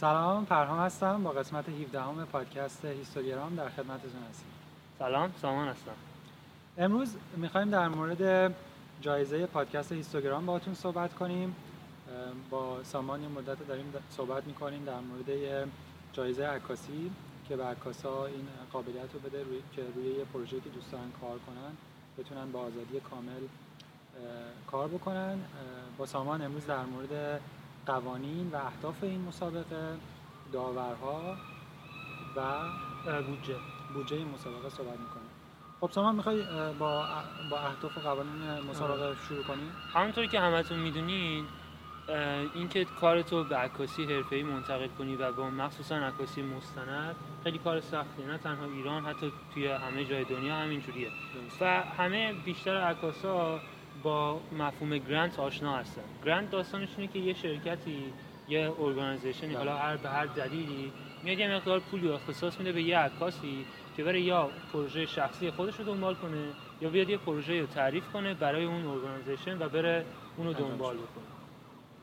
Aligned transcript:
سلام 0.00 0.44
پرهام 0.44 0.78
هستم. 0.78 1.22
با 1.22 1.30
قسمت 1.30 1.68
17 1.68 2.00
همه 2.00 2.24
پادکست 2.24 2.84
هیستوریرام 2.84 3.54
در 3.54 3.68
خدمتتون 3.68 4.22
هستیم 4.30 4.48
سلام 4.98 5.32
سامان 5.42 5.68
هستم. 5.68 5.94
امروز 6.78 7.16
می‌خوایم 7.36 7.70
در 7.70 7.88
مورد 7.88 8.54
جایزه 9.00 9.46
پادکست 9.46 9.92
هیستوگرام 9.92 10.46
باهاتون 10.46 10.74
صحبت 10.74 11.14
کنیم. 11.14 11.56
با 12.50 12.84
سامان 12.84 13.22
یه 13.22 13.28
مدت 13.28 13.68
داریم 13.68 13.94
صحبت 14.10 14.44
می‌کنیم 14.44 14.84
در 14.84 15.00
مورد 15.00 15.68
جایزه 16.12 16.46
عکاسی 16.46 17.10
که 17.48 17.56
به 17.56 17.64
عکاسا 17.64 18.26
این 18.26 18.48
قابلیت 18.72 19.14
رو 19.14 19.20
بده 19.20 19.42
روی 19.42 19.62
که 19.76 19.82
روی 19.94 20.06
یه 20.06 20.24
پروژه 20.24 20.60
که 20.60 20.70
دوست 20.70 20.92
دارن 20.92 21.10
کار 21.20 21.38
کنن 21.38 21.76
بتونن 22.18 22.52
با 22.52 22.60
آزادی 22.60 23.00
کامل 23.10 23.42
کار 24.70 24.88
بکنن. 24.88 25.38
با 25.98 26.06
سامان 26.06 26.42
امروز 26.42 26.66
در 26.66 26.84
مورد 26.84 27.40
قوانین 27.86 28.50
و 28.52 28.56
اهداف 28.56 29.02
این 29.02 29.20
مسابقه 29.20 29.96
داورها 30.52 31.36
و 32.36 32.42
بودجه. 33.22 33.56
بودجه 33.94 34.16
این 34.16 34.28
مسابقه 34.28 34.68
صحبت 34.68 34.98
می‌کنیم. 35.00 35.30
خب 35.80 35.90
سامان 35.90 36.14
می‌خوای 36.14 36.42
با 36.78 37.06
با 37.50 37.58
اهداف 37.58 37.98
و 37.98 38.00
قوانین 38.00 38.60
مسابقه 38.70 39.16
شروع 39.28 39.44
کنیم 39.44 39.72
همونطوری 39.92 40.28
که 40.28 40.40
همتون 40.40 40.78
می‌دونین 40.78 41.44
اینکه 42.54 42.84
کارتو 42.84 43.44
به 43.44 43.56
عکاسی 43.56 44.04
حرفه‌ای 44.04 44.42
منتقل 44.42 44.88
کنی 44.88 45.16
و 45.16 45.32
با 45.32 45.50
مخصوصا 45.50 45.96
عکاسی 45.96 46.42
مستند 46.42 47.16
خیلی 47.44 47.58
کار 47.58 47.80
سختیه 47.80 48.26
نه 48.26 48.38
تنها 48.38 48.64
ایران 48.64 49.04
حتی 49.04 49.32
توی 49.54 49.66
همه 49.66 50.04
جای 50.04 50.24
دنیا 50.24 50.56
همینجوریه. 50.56 51.08
و 51.60 51.82
همه 51.82 52.32
بیشتر 52.32 52.76
عکاسا 52.76 53.60
با 54.06 54.40
مفهوم 54.58 54.98
grant 54.98 55.38
آشنا 55.38 55.76
هستن. 55.76 56.02
grant 56.24 56.50
داستانش 56.50 56.88
اینه 56.96 57.12
که 57.12 57.18
یه 57.18 57.34
شرکتی 57.34 58.12
یه 58.48 58.72
organization 58.80 59.48
ی 59.48 59.54
حالا 59.54 59.72
بله. 59.72 59.80
هر 59.80 59.96
به 59.96 60.08
هر 60.08 60.26
دلیلی 60.26 60.92
میاد 61.22 61.38
یه 61.38 61.54
مقدار 61.54 61.80
پولی 61.80 62.08
اختصاص 62.08 62.58
میده 62.58 62.72
به 62.72 62.82
یه 62.82 62.98
عکاسی 62.98 63.66
که 63.96 64.04
بره 64.04 64.20
یا 64.20 64.50
پروژه 64.72 65.06
شخصی 65.06 65.50
خودش 65.50 65.76
رو 65.76 65.84
دنبال 65.84 66.14
کنه 66.14 66.44
یا 66.80 66.90
بیاد 66.90 67.10
یه 67.10 67.16
پروژه 67.16 67.60
رو 67.60 67.66
تعریف 67.66 68.12
کنه 68.12 68.34
برای 68.34 68.64
اون 68.64 68.86
organization 68.86 69.58
و 69.58 69.68
بره 69.68 70.04
اون 70.36 70.46
رو 70.46 70.52
دنبال 70.52 70.96
بکنه. 70.96 71.24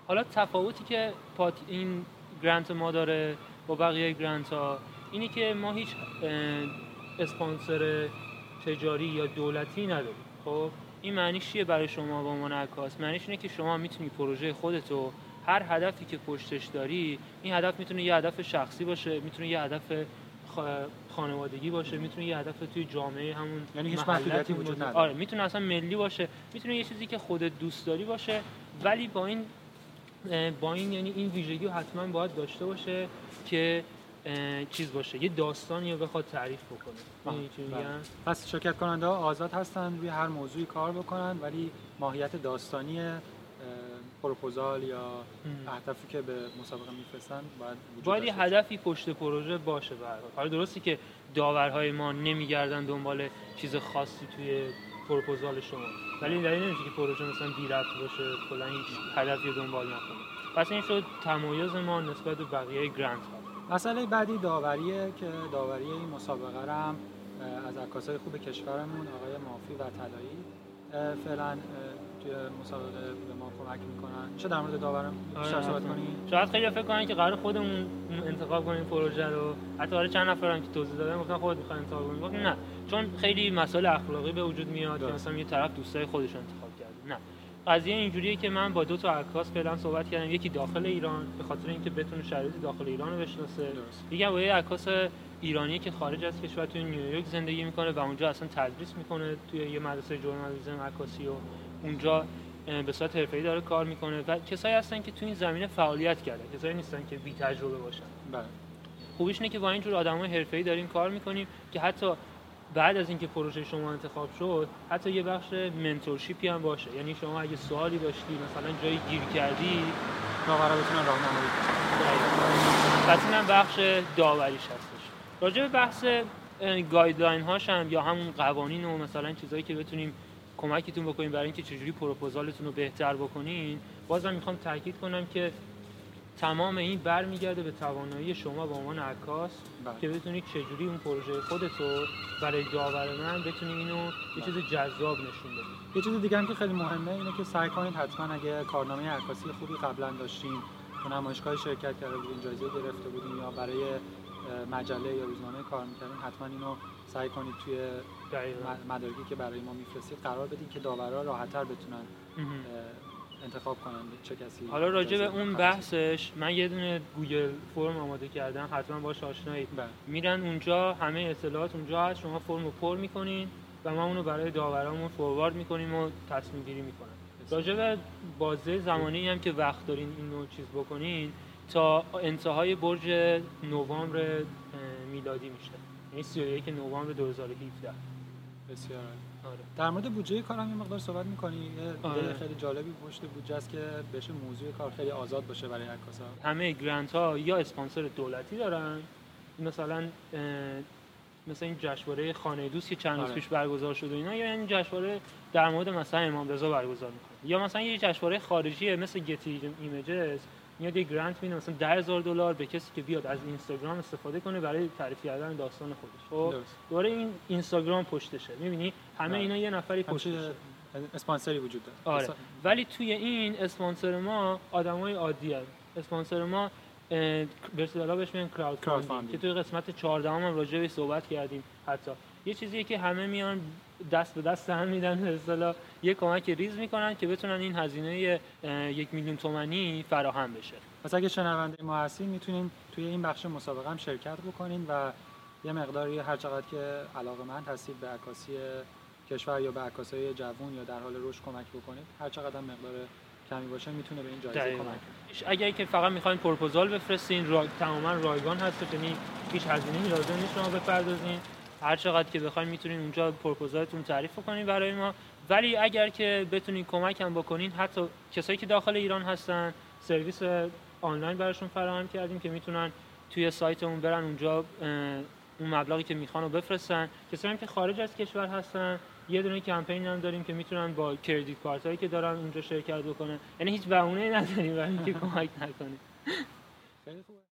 حالا 0.07 0.23
تفاوتی 0.23 0.83
که 0.83 1.13
پات 1.37 1.53
این 1.67 2.05
grant 2.43 2.71
ما 2.71 2.91
داره 2.91 3.37
با 3.67 3.75
بقیه 3.75 4.13
grant 4.13 4.49
ها 4.49 4.79
اینی 5.11 5.27
که 5.27 5.53
ما 5.53 5.71
هیچ 5.71 5.89
اسپانسر 7.19 8.07
تجاری 8.65 9.05
یا 9.05 9.25
دولتی 9.25 9.87
نداریم. 9.87 10.15
خب؟ 10.45 10.69
این 11.03 11.13
معنیش 11.13 11.51
چیه 11.51 11.63
برای 11.63 11.87
شما 11.87 12.23
به 12.23 12.29
عنوان 12.29 12.51
عکاس؟ 12.51 12.99
معنیش 12.99 13.21
اینه 13.27 13.37
که 13.37 13.47
شما 13.47 13.77
می‌تونی 13.77 14.09
پروژه 14.09 14.53
خودتو 14.53 15.11
هر 15.45 15.63
هدفی 15.69 16.05
که 16.05 16.17
پشتش 16.17 16.65
داری 16.65 17.19
این 17.43 17.53
هدف 17.53 17.79
می‌تونه 17.79 18.03
یه 18.03 18.15
هدف 18.15 18.41
شخصی 18.41 18.85
باشه 18.85 19.19
می‌تونه 19.19 19.47
یه 19.47 19.61
هدف 19.61 19.81
خانوادگی 21.15 21.69
باشه 21.69 21.97
می‌تونه 21.97 22.25
یه 22.25 22.37
هدف 22.37 22.55
توی 22.73 22.85
جامعه 22.85 23.33
همون 23.33 23.67
یعنی 23.75 23.89
هیچ 23.89 23.99
محدودیتی 24.07 24.53
وجود 24.53 24.75
نداره. 24.75 24.97
آره 24.97 25.13
می‌تونه 25.13 25.43
اصلا 25.43 25.61
ملی 25.61 25.95
باشه 25.95 26.27
می‌تونه 26.53 26.75
یه 26.75 26.83
چیزی 26.83 27.05
که 27.05 27.17
خودت 27.17 27.59
دوست 27.59 27.85
داری 27.85 28.03
باشه 28.03 28.41
ولی 28.83 29.07
با 29.07 29.25
این 29.25 29.45
با 30.61 30.73
این 30.73 30.93
یعنی 30.93 31.13
این 31.15 31.29
ویژگی 31.29 31.67
حتما 31.67 32.07
باید 32.07 32.35
داشته 32.35 32.65
باشه 32.65 33.07
که 33.45 33.83
چیز 34.71 34.93
باشه. 34.93 35.23
یه 35.23 35.29
داستانی 35.29 35.93
رو 35.93 35.97
بخواد 35.97 36.25
تعریف 36.31 36.59
بکنه. 36.65 36.93
بله. 37.71 37.99
پس 38.25 38.47
شرکت 38.49 38.77
کننده 38.77 39.05
ها 39.05 39.15
آزاد 39.15 39.53
هستن 39.53 39.97
روی 39.97 40.07
هر 40.07 40.27
موضوعی 40.27 40.65
کار 40.65 40.91
بکنن 40.91 41.39
ولی 41.41 41.71
ماهیت 41.99 42.35
داستانی 42.35 43.01
پروپوزال 44.21 44.83
یا 44.83 45.23
اهدافی 45.67 46.07
که 46.09 46.21
به 46.21 46.33
مسابقه 46.59 46.91
میفرستن 46.91 47.41
باید 47.59 47.77
باید 48.03 48.23
یه 48.23 48.41
هدفی 48.41 48.77
پشت 48.77 49.09
پروژه 49.09 49.57
باشه 49.57 49.95
برای 49.95 50.19
حالا 50.35 50.49
درستی 50.49 50.79
که 50.79 50.99
داورهای 51.35 51.91
ما 51.91 52.11
نمیگردن 52.11 52.85
دنبال 52.85 53.29
چیز 53.57 53.75
خاصی 53.75 54.27
توی 54.35 54.67
پروپوزال 55.09 55.61
شما. 55.61 55.85
ولی 56.21 56.33
این 56.33 56.43
دلیل 56.43 56.63
نمیشه 56.63 56.83
که 56.83 56.89
پروژه 56.97 57.23
مثلا 57.23 57.47
بی 57.47 57.67
ربط 57.67 57.85
باشه 58.01 58.23
کلا 58.49 58.65
هیچ 58.65 58.85
هدفی 59.15 59.53
دنبال 59.55 59.85
نکنه. 59.85 60.23
پس 60.55 60.71
این 60.71 60.81
شد 60.81 61.03
تمایز 61.23 61.75
ما 61.75 62.01
نسبت 62.01 62.37
به 62.37 62.43
بقیه 62.43 62.87
گرانت 62.87 63.21
ها 63.21 63.52
مسئله 63.69 64.05
بعدی 64.05 64.37
داوریه 64.37 65.11
که 65.19 65.25
داوری 65.51 65.83
این 65.83 66.09
مسابقه 66.15 66.73
هم 66.73 66.95
از 67.67 67.77
عکاسای 67.77 68.17
خوب 68.17 68.37
کشورمون 68.37 69.07
آقای 69.07 69.31
مافی 69.45 69.73
و 69.73 69.77
طلایی 69.77 70.37
فعلا 71.25 71.57
توی 72.23 72.31
مسابقه 72.61 73.01
به 73.27 73.33
ما 73.39 73.51
کمک 73.59 73.79
می‌کنن. 73.95 74.37
چه 74.37 74.47
در 74.47 74.59
مورد 74.59 74.79
داورم 74.79 75.13
بیشتر 75.35 75.55
آره، 75.55 75.65
صحبت 75.65 75.83
کنیم 75.83 76.07
شاید 76.31 76.49
خیلی 76.49 76.69
فکر 76.69 76.81
کنن 76.81 77.05
که 77.05 77.13
قرار 77.13 77.35
خودمون 77.35 77.87
انتخاب 78.25 78.65
کنیم 78.65 78.83
پروژه 78.83 79.27
رو. 79.27 79.53
حتی 79.79 79.95
حالا 79.95 80.07
چند 80.07 80.29
نفرم 80.29 80.61
که 80.61 80.67
توضیح 80.73 80.95
دادن 80.95 81.17
گفتن 81.19 81.37
خودت 81.37 81.57
می‌خوای 81.57 81.79
انتخاب 81.79 82.21
کنیم 82.21 82.47
نه. 82.47 82.55
چون 82.87 83.05
خیلی 83.17 83.49
مسائل 83.49 83.85
اخلاقی 83.85 84.31
به 84.31 84.43
وجود 84.43 84.67
میاد 84.67 84.99
که 84.99 85.05
مثلا 85.05 85.33
یه 85.33 85.43
طرف 85.43 85.75
دوستای 85.75 86.05
خودش 86.05 86.35
انتخاب 86.35 86.69
کرده. 86.79 86.93
نه. 87.13 87.17
قضیه 87.67 87.95
اینجوریه 87.95 88.35
که 88.35 88.49
من 88.49 88.73
با 88.73 88.83
دو 88.83 88.97
تا 88.97 89.11
عکاس 89.11 89.51
فعلا 89.51 89.77
صحبت 89.77 90.09
کردم. 90.09 90.31
یکی 90.31 90.49
داخل 90.49 90.85
ایران 90.85 91.27
به 91.37 91.43
خاطر 91.43 91.69
اینکه 91.69 91.89
بتونه 91.89 92.23
شرایط 92.23 92.53
داخل 92.61 92.87
ایران 92.87 93.13
رو 93.13 93.19
بشناسه. 93.19 93.67
یکی 94.11 94.25
با 94.25 94.41
یه 94.41 94.53
عکاس 94.53 94.87
ایرانی 95.41 95.79
که 95.79 95.91
خارج 95.91 96.23
از 96.23 96.41
کشور 96.41 96.65
توی 96.65 96.83
نیویورک 96.83 97.25
زندگی 97.25 97.63
می‌کنه 97.63 97.91
و 97.91 97.99
اونجا 97.99 98.29
اصلا 98.29 98.47
تدریس 98.47 98.93
می‌کنه 98.97 99.35
توی 99.51 99.59
یه 99.59 99.79
مدرسه 99.79 100.17
ژورنالیسم 100.17 100.81
عکاسی 100.81 101.27
و 101.27 101.31
اونجا 101.83 102.25
به 102.85 102.91
صورت 102.91 103.15
حرفه‌ای 103.15 103.43
داره 103.43 103.61
کار 103.61 103.85
می‌کنه 103.85 104.23
و 104.27 104.39
کسایی 104.39 104.75
هستن 104.75 105.01
که 105.01 105.11
تو 105.11 105.25
این 105.25 105.35
زمینه 105.35 105.67
فعالیت 105.67 106.23
کرده. 106.23 106.43
کسایی 106.57 106.73
نیستن 106.73 107.03
که 107.09 107.15
بی 107.15 107.33
تجربه 107.39 107.77
باشن. 107.77 108.03
بله. 108.31 108.43
خوبیش 109.17 109.41
اینه 109.41 109.49
که 109.49 109.59
با 109.59 109.71
اینجور 109.71 109.95
آدمای 109.95 110.29
حرفه‌ای 110.29 110.63
داریم 110.63 110.87
کار 110.87 111.09
می‌کنیم 111.09 111.47
که 111.71 111.79
حتی 111.79 112.11
بعد 112.73 112.97
از 112.97 113.09
اینکه 113.09 113.27
پروژه 113.27 113.63
شما 113.63 113.91
انتخاب 113.91 114.29
شد 114.39 114.67
حتی 114.89 115.11
یه 115.11 115.23
بخش 115.23 115.53
mentorship 115.83 116.41
ی 116.41 116.47
هم 116.47 116.61
باشه. 116.61 116.95
یعنی 116.95 117.15
شما 117.21 117.41
اگه 117.41 117.55
سوالی 117.55 117.97
داشتی 117.97 118.33
مثلا 118.33 118.81
جایی 118.83 118.99
گیر 119.09 119.21
کردی 119.33 119.83
داورا 120.47 120.75
بتونن 120.75 121.05
راهنمایی 121.05 121.49
کنن 121.49 121.73
پس 123.07 123.25
اینم 123.25 123.45
بخش 123.47 123.79
داوریش 124.17 124.61
هستش. 124.61 125.03
راجع 125.41 125.61
به 125.61 125.67
بحث 125.67 126.05
guideline 126.91 127.41
هاش 127.41 127.69
هم 127.69 127.91
یا 127.91 128.01
همون 128.01 128.31
قوانین 128.31 128.85
و 128.85 128.97
مثلا 128.97 129.33
چیزایی 129.33 129.63
که 129.63 129.75
بتونیم 129.75 130.13
کمکتون 130.57 131.05
بکنیم 131.05 131.31
برای 131.31 131.45
اینکه 131.45 131.61
چجوری 131.61 131.91
پروپوزالتون 131.91 132.65
رو 132.65 132.71
بهتر 132.71 133.13
بکنین 133.13 133.79
بازم 134.07 134.33
می‌خوام 134.33 134.55
تاکید 134.55 134.95
کنم 135.01 135.25
که 135.25 135.51
تمام 136.37 136.77
این 136.77 136.99
برمیگرده 136.99 137.63
به 137.63 137.71
توانایی 137.71 138.35
شما 138.35 138.67
به 138.67 138.73
عنوان 138.73 138.99
عکاس 138.99 139.51
بله. 139.85 139.99
که 140.01 140.09
بتونید 140.09 140.43
چجوری 140.45 140.87
اون 140.87 140.97
پروژه 140.97 141.41
خودت 141.41 141.71
رو 141.79 142.05
برای 142.41 142.63
داور 142.73 143.07
من 143.17 143.39
بتونید 143.41 143.77
اینو 143.77 144.05
یه 144.05 144.11
بله. 144.35 144.45
چیز 144.45 144.71
جذاب 144.71 145.17
نشون 145.17 145.51
بدید 145.51 145.95
یه 145.95 146.01
چیز 146.01 146.21
دیگه 146.21 146.37
هم 146.37 146.47
که 146.47 146.53
خیلی 146.53 146.73
مهمه 146.73 147.11
اینه 147.11 147.37
که 147.37 147.43
سعی 147.43 147.69
کنید 147.69 147.95
حتما 147.95 148.33
اگه 148.33 148.63
کارنامه 148.63 149.09
عکاسی 149.09 149.49
خوبی 149.59 149.73
قبلا 149.73 150.11
داشتین 150.11 150.61
تو 151.03 151.09
نمایشگاه 151.09 151.55
شرکت 151.55 151.99
کرده 151.99 152.17
بودین 152.17 152.41
جایزه 152.43 152.65
گرفته 152.65 153.09
بودین 153.09 153.37
یا 153.37 153.51
برای 153.51 153.83
مجله 154.71 155.15
یا 155.15 155.25
روزنامه 155.25 155.63
کار 155.69 155.85
می‌کردین 155.85 156.17
حتما 156.17 156.47
اینو 156.47 156.75
سعی 157.07 157.29
کنید 157.29 157.53
توی 157.65 157.77
مدارکی 158.89 159.23
که 159.29 159.35
برای 159.35 159.59
ما 159.59 159.73
میفرستید 159.73 160.17
قرار 160.23 160.47
بدید 160.47 160.69
که 160.69 160.79
داورا 160.79 161.21
راحتتر 161.21 161.63
بتونن 161.63 162.05
انتخاب 163.43 163.77
کنن 163.83 164.01
چه 164.23 164.35
کسی 164.35 164.67
حالا 164.67 164.89
راجع 164.89 165.17
به 165.17 165.25
اون 165.25 165.53
بحثش 165.53 166.31
من 166.35 166.55
یه 166.55 166.67
دونه 166.67 167.01
گوگل 167.15 167.49
فرم 167.75 167.97
آماده 167.97 168.27
کردم 168.27 168.69
حتما 168.71 168.99
باش 168.99 169.23
آشنایید. 169.23 169.67
بله. 169.77 169.87
میرن 170.07 170.41
اونجا 170.41 170.93
همه 170.93 171.19
اطلاعات 171.19 171.75
اونجا 171.75 172.05
هست 172.05 172.21
شما 172.21 172.39
فرم 172.39 172.63
رو 172.63 172.71
پر 172.71 172.97
می‌کنین 172.97 173.47
و 173.85 173.95
ما 173.95 174.05
اونو 174.05 174.23
برای 174.23 174.51
داورامون 174.51 175.07
فوروارد 175.07 175.55
می‌کنیم 175.55 175.95
و 175.95 176.09
تصمیم 176.29 176.63
گیری 176.63 176.81
می‌کنن. 176.81 177.07
راجع 177.51 177.73
به 177.73 177.97
بازه 178.39 178.79
زمانی 178.79 179.29
هم 179.29 179.39
که 179.39 179.51
وقت 179.51 179.87
دارین 179.87 180.13
اینو 180.17 180.45
چیز 180.45 180.65
بکنین 180.65 181.31
تا 181.73 182.03
انتهای 182.23 182.75
برج 182.75 183.09
نوامبر 183.63 184.41
میلادی 185.11 185.49
میشه. 185.49 185.71
یعنی 186.11 186.23
31 186.23 186.69
نوامبر 186.69 187.13
2017 187.13 187.93
بسیار 188.69 189.01
آره. 189.45 189.57
در 189.77 189.89
مورد 189.89 190.13
بودجه 190.13 190.41
کارم 190.41 190.69
یه 190.69 190.75
مقدار 190.75 190.99
صحبت 190.99 191.25
می‌کنی 191.25 191.65
یه 191.65 192.09
آره. 192.09 192.33
خیلی 192.33 192.55
جالبی 192.55 192.93
پشت 193.07 193.21
بودجه 193.21 193.55
است 193.55 193.69
که 193.69 193.79
بشه 194.13 194.33
موضوع 194.33 194.71
کار 194.71 194.91
خیلی 194.91 195.11
آزاد 195.11 195.47
باشه 195.47 195.67
برای 195.67 195.87
عکاسا 195.87 196.23
همه 196.43 196.71
گرانت 196.71 197.11
ها 197.11 197.37
یا 197.37 197.57
اسپانسر 197.57 198.01
دولتی 198.01 198.57
دارن 198.57 198.99
مثلا 199.59 200.09
مثلا 201.47 201.67
این 201.67 201.77
جشنواره 201.79 202.33
خانه 202.33 202.69
دوست 202.69 202.89
که 202.89 202.95
چند 202.95 203.19
روز 203.19 203.25
آره. 203.25 203.35
پیش 203.35 203.47
برگزار 203.47 203.93
شده 203.93 204.15
اینا 204.15 204.35
یا 204.35 204.51
این 204.51 204.67
جشنواره 204.67 205.19
در 205.53 205.69
مورد 205.69 205.89
مثلا 205.89 206.19
امام 206.19 206.49
رضا 206.49 206.69
برگزار 206.69 207.11
می‌کنه. 207.11 207.51
یا 207.51 207.59
مثلا 207.59 207.81
یه 207.81 207.97
جشنواره 207.97 208.39
خارجی 208.39 208.95
مثل 208.95 209.19
گتی 209.19 209.73
ایمیجز 209.81 210.39
میاد 210.79 210.97
یه 210.97 211.03
گرانت 211.03 211.35
میده 211.41 211.55
مثلا 211.55 211.75
10000 211.75 212.21
دلار 212.21 212.53
به 212.53 212.65
کسی 212.65 212.91
که 212.95 213.01
بیاد 213.01 213.27
از 213.27 213.39
اینستاگرام 213.45 213.97
استفاده 213.97 214.39
کنه 214.39 214.59
برای 214.59 214.89
تعریف 214.97 215.25
کردن 215.25 215.55
داستان 215.55 215.93
خودش. 215.93 216.29
خب 216.29 216.55
دوباره 216.89 217.09
این 217.09 217.29
اینستاگرام 217.47 218.03
پشتشه. 218.03 218.55
می‌بینی؟ 218.59 218.93
همه 219.17 219.29
بله. 219.29 219.37
اینا 219.37 219.57
یه 219.57 219.69
نفری 219.69 220.03
پشتشه. 220.03 220.51
اسپانسری 221.13 221.59
وجود 221.59 221.81
داره. 221.85 222.17
آره. 222.17 222.29
ولی 222.63 222.85
توی 222.85 223.13
این 223.13 223.55
اسپانسر 223.59 224.19
ما 224.19 224.59
آدمای 224.71 225.13
عادی 225.13 225.53
هست 225.53 225.67
اسپانسر 225.97 226.43
ما 226.43 226.71
به 227.09 227.47
اصطلاح 227.77 228.17
بهش 228.17 228.35
میگن 228.35 228.49
کراود 228.57 228.79
Crowdfunding. 228.83 229.31
که 229.31 229.37
توی 229.37 229.53
قسمت 229.53 229.89
14 229.89 230.29
هم 230.29 230.55
راجع 230.55 230.79
به 230.79 230.87
صحبت 230.87 231.27
کردیم 231.27 231.63
حتی. 231.87 232.11
یه 232.45 232.53
چیزیه 232.53 232.83
که 232.83 232.97
همه 232.97 233.27
میان 233.27 233.61
دست 234.11 234.35
به 234.35 234.41
دست 234.41 234.69
هم 234.69 234.87
میدن 234.87 235.21
به 235.21 235.35
اصطلاح 235.35 235.75
یه 236.03 236.13
کمک 236.13 236.49
ریز 236.49 236.77
می‌کنن 236.77 237.15
که 237.15 237.27
بتونن 237.27 237.61
این 237.61 237.75
هزینه 237.75 238.39
یک 238.93 239.07
میلیون 239.11 239.37
تومانی 239.37 240.05
فراهم 240.09 240.53
بشه. 240.53 240.75
پس 241.03 241.13
اگه 241.13 241.27
شنونده 241.27 241.83
ما 241.83 241.97
هستین 241.97 242.29
می‌تونین 242.29 242.71
توی 242.91 243.05
این 243.05 243.21
بخش 243.21 243.45
مسابقه 243.45 243.89
هم 243.89 243.97
شرکت 243.97 244.37
بکنین 244.37 244.85
و 244.89 245.11
یه 245.63 245.71
مقداری 245.71 246.19
هر 246.19 246.37
چقدر 246.37 246.65
که 246.71 247.01
علاقمند 247.15 247.67
هستید 247.67 247.99
به 247.99 248.07
عکاسی 248.07 248.51
کشور 249.29 249.61
یا 249.61 249.71
به 249.71 249.79
عکاسای 249.79 250.33
جوون 250.33 250.73
یا 250.73 250.83
در 250.83 250.99
حال 250.99 251.13
رشد 251.23 251.41
کمک 251.45 251.65
بکنید 251.73 252.05
هر 252.19 252.29
چقدر 252.29 252.59
مقدار 252.59 252.91
کمی 253.53 253.67
باشه 253.67 253.91
می‌تونه 253.91 254.21
به 254.21 254.29
این 254.29 254.41
جایزه. 254.41 254.71
کمک 254.71 254.77
کنه. 254.77 254.95
اگر 255.45 255.71
که 255.71 255.85
فقط 255.85 256.11
می‌خواین 256.11 256.37
پروپوزال 256.37 256.87
بفرستین 256.87 257.47
را... 257.47 257.67
تماما 257.79 258.13
رایگان 258.13 258.57
هست 258.57 258.93
یعنی 258.93 259.15
هیچ 259.53 259.63
هزینه‌ای 259.67 260.09
لازم 260.09 260.35
نیست 260.35 260.53
شما 260.55 260.69
بپردازین. 260.69 261.39
هر 261.81 261.95
چقدر 261.95 262.29
که 262.29 262.39
بخواین 262.39 262.69
می‌تونین 262.69 262.99
اونجا 262.99 263.31
پروپوزالتون 263.31 264.03
تعریف 264.03 264.31
کنین 264.45 264.65
برای 264.65 264.91
ما. 264.91 265.13
ولی 265.49 265.77
اگر 265.77 266.09
که 266.09 266.47
بتونین 266.51 266.85
کمک 266.85 267.21
هم 267.21 267.33
بکنین 267.33 267.71
حتی 267.71 268.01
کسایی 268.31 268.57
که 268.57 268.65
داخل 268.65 268.95
ایران 268.95 269.21
هستن 269.21 269.73
سرویس 269.99 270.41
آنلاین 271.01 271.37
براشون 271.37 271.67
فراهم 271.67 272.07
کردیم 272.07 272.39
که 272.39 272.49
می‌تونن 272.49 272.91
توی 273.29 273.51
سایتمون 273.51 274.01
برن 274.01 274.23
اونجا 274.23 274.65
اون 275.59 275.69
مبلغی 275.69 276.03
که 276.03 276.13
می‌خوان 276.13 276.43
رو 276.43 276.49
بفرستن. 276.49 277.09
کسایی 277.31 277.53
هم 277.53 277.59
که 277.59 277.67
خارج 277.67 277.99
از 277.99 278.15
کشور 278.15 278.47
هستن 278.47 278.99
یه 279.29 279.41
دونه 279.41 279.59
کمپین 279.59 280.05
هم 280.05 280.19
داریم 280.19 280.43
که 280.43 280.53
می‌تونن 280.53 280.93
با 280.93 281.15
کردیت 281.15 281.59
کارت 281.63 281.85
هایی 281.85 281.97
که 281.97 282.07
دارن 282.07 282.37
اونجا 282.37 282.61
شرکت 282.61 283.01
بکنن. 283.01 283.39
یعنی 283.59 283.71
هیچ 283.71 283.83
بهونه 283.83 284.29
نداریم 284.29 284.75
برای 284.75 284.89
اینکه 284.89 285.13
کمک 285.13 285.49
نکنیم. 285.61 285.99